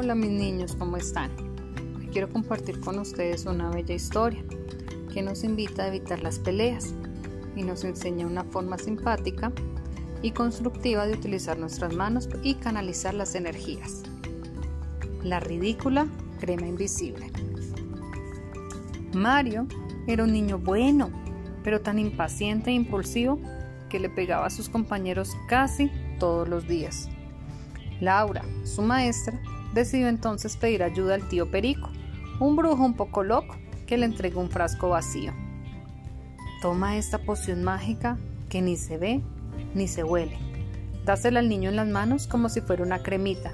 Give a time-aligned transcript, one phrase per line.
[0.00, 1.28] Hola mis niños, ¿cómo están?
[2.12, 4.44] Quiero compartir con ustedes una bella historia
[5.12, 6.94] que nos invita a evitar las peleas
[7.56, 9.50] y nos enseña una forma simpática
[10.22, 14.04] y constructiva de utilizar nuestras manos y canalizar las energías.
[15.24, 16.06] La ridícula
[16.38, 17.32] crema invisible.
[19.12, 19.66] Mario
[20.06, 21.10] era un niño bueno,
[21.64, 23.40] pero tan impaciente e impulsivo
[23.88, 27.08] que le pegaba a sus compañeros casi todos los días.
[28.00, 29.42] Laura, su maestra,
[29.78, 31.90] decidió entonces pedir ayuda al tío Perico,
[32.40, 35.32] un brujo un poco loco que le entregó un frasco vacío.
[36.60, 39.22] Toma esta poción mágica que ni se ve
[39.74, 40.38] ni se huele.
[41.04, 43.52] Dásela al niño en las manos como si fuera una cremita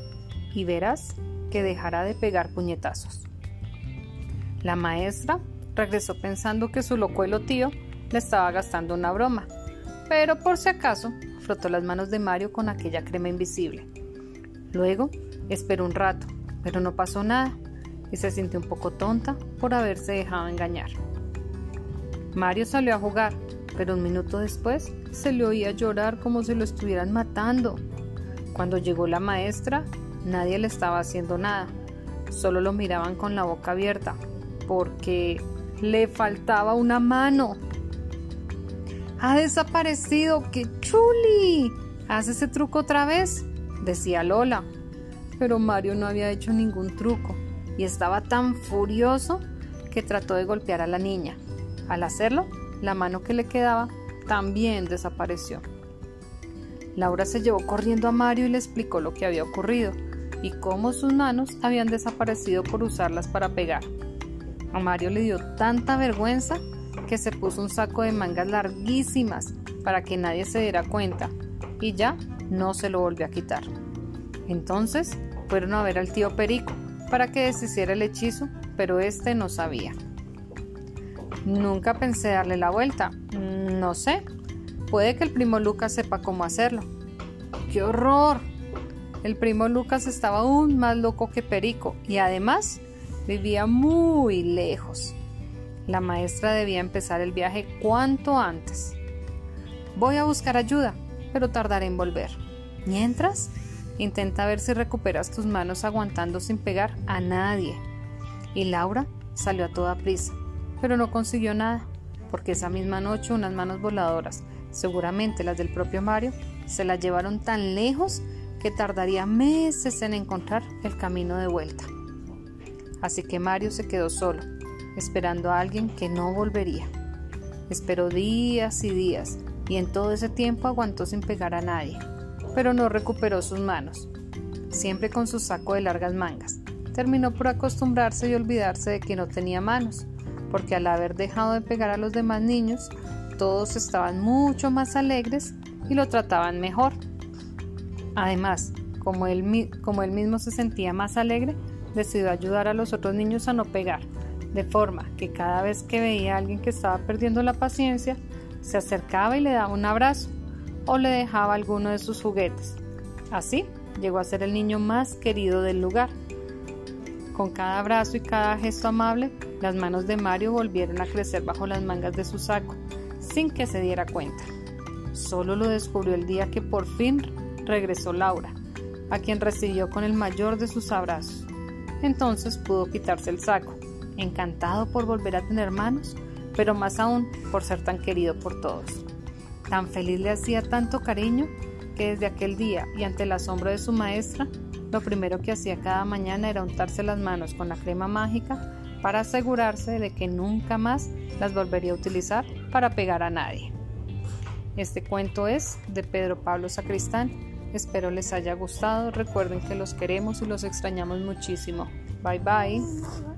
[0.54, 1.14] y verás
[1.50, 3.22] que dejará de pegar puñetazos.
[4.62, 5.40] La maestra
[5.74, 7.70] regresó pensando que su locuelo tío
[8.10, 9.46] le estaba gastando una broma,
[10.08, 13.86] pero por si acaso frotó las manos de Mario con aquella crema invisible.
[14.72, 15.10] Luego
[15.48, 16.26] esperó un rato,
[16.62, 17.56] pero no pasó nada
[18.10, 20.90] y se sintió un poco tonta por haberse dejado engañar.
[22.34, 23.34] Mario salió a jugar,
[23.76, 27.76] pero un minuto después se le oía llorar como si lo estuvieran matando.
[28.52, 29.84] Cuando llegó la maestra,
[30.24, 31.66] nadie le estaba haciendo nada,
[32.30, 34.14] solo lo miraban con la boca abierta,
[34.66, 35.40] porque
[35.80, 37.56] le faltaba una mano.
[39.20, 41.72] Ha desaparecido, qué chuli.
[42.08, 43.44] ¿Haz ese truco otra vez?
[43.84, 44.64] decía Lola.
[45.38, 47.34] Pero Mario no había hecho ningún truco
[47.76, 49.40] y estaba tan furioso
[49.90, 51.36] que trató de golpear a la niña.
[51.88, 52.46] Al hacerlo,
[52.82, 53.88] la mano que le quedaba
[54.26, 55.60] también desapareció.
[56.96, 59.92] Laura se llevó corriendo a Mario y le explicó lo que había ocurrido
[60.42, 63.82] y cómo sus manos habían desaparecido por usarlas para pegar.
[64.72, 66.56] A Mario le dio tanta vergüenza
[67.08, 71.30] que se puso un saco de mangas larguísimas para que nadie se diera cuenta
[71.80, 72.16] y ya
[72.50, 73.62] no se lo volvió a quitar.
[74.48, 75.16] Entonces
[75.48, 76.72] fueron a ver al tío Perico
[77.10, 79.92] para que deshiciera el hechizo, pero este no sabía.
[81.44, 83.10] Nunca pensé darle la vuelta.
[83.10, 84.24] No sé.
[84.90, 86.82] Puede que el primo Lucas sepa cómo hacerlo.
[87.72, 88.40] ¡Qué horror!
[89.22, 92.80] El primo Lucas estaba aún más loco que Perico y además
[93.26, 95.14] vivía muy lejos.
[95.86, 98.94] La maestra debía empezar el viaje cuanto antes.
[99.96, 100.94] Voy a buscar ayuda,
[101.32, 102.30] pero tardaré en volver.
[102.86, 103.50] Mientras,
[103.98, 107.74] intenta ver si recuperas tus manos aguantando sin pegar a nadie.
[108.54, 110.32] Y Laura salió a toda prisa,
[110.80, 111.86] pero no consiguió nada,
[112.30, 116.32] porque esa misma noche unas manos voladoras, seguramente las del propio Mario,
[116.66, 118.22] se las llevaron tan lejos
[118.60, 121.84] que tardaría meses en encontrar el camino de vuelta.
[123.02, 124.42] Así que Mario se quedó solo,
[124.96, 126.86] esperando a alguien que no volvería.
[127.68, 129.38] Esperó días y días
[129.68, 131.98] y en todo ese tiempo aguantó sin pegar a nadie,
[132.54, 134.08] pero no recuperó sus manos,
[134.70, 136.60] siempre con su saco de largas mangas.
[136.94, 140.06] Terminó por acostumbrarse y olvidarse de que no tenía manos,
[140.50, 142.88] porque al haber dejado de pegar a los demás niños,
[143.38, 145.54] todos estaban mucho más alegres
[145.88, 146.92] y lo trataban mejor.
[148.14, 151.56] Además, como él, como él mismo se sentía más alegre,
[151.94, 154.00] decidió ayudar a los otros niños a no pegar
[154.54, 158.16] de forma que cada vez que veía a alguien que estaba perdiendo la paciencia,
[158.60, 160.30] se acercaba y le daba un abrazo
[160.86, 162.76] o le dejaba alguno de sus juguetes.
[163.30, 163.64] Así
[164.00, 166.10] llegó a ser el niño más querido del lugar.
[167.32, 171.66] Con cada abrazo y cada gesto amable, las manos de Mario volvieron a crecer bajo
[171.66, 172.74] las mangas de su saco,
[173.18, 174.44] sin que se diera cuenta.
[175.12, 177.22] Solo lo descubrió el día que por fin
[177.64, 178.52] regresó Laura,
[179.10, 181.44] a quien recibió con el mayor de sus abrazos.
[182.02, 183.74] Entonces pudo quitarse el saco
[184.16, 186.16] encantado por volver a tener manos,
[186.56, 189.04] pero más aún por ser tan querido por todos.
[189.68, 191.46] Tan feliz le hacía tanto cariño
[191.96, 194.48] que desde aquel día y ante el asombro de su maestra,
[194.90, 199.20] lo primero que hacía cada mañana era untarse las manos con la crema mágica para
[199.20, 203.72] asegurarse de que nunca más las volvería a utilizar para pegar a nadie.
[204.76, 207.30] Este cuento es de Pedro Pablo Sacristán.
[207.72, 209.10] Espero les haya gustado.
[209.10, 211.88] Recuerden que los queremos y los extrañamos muchísimo.
[212.22, 213.33] Bye bye.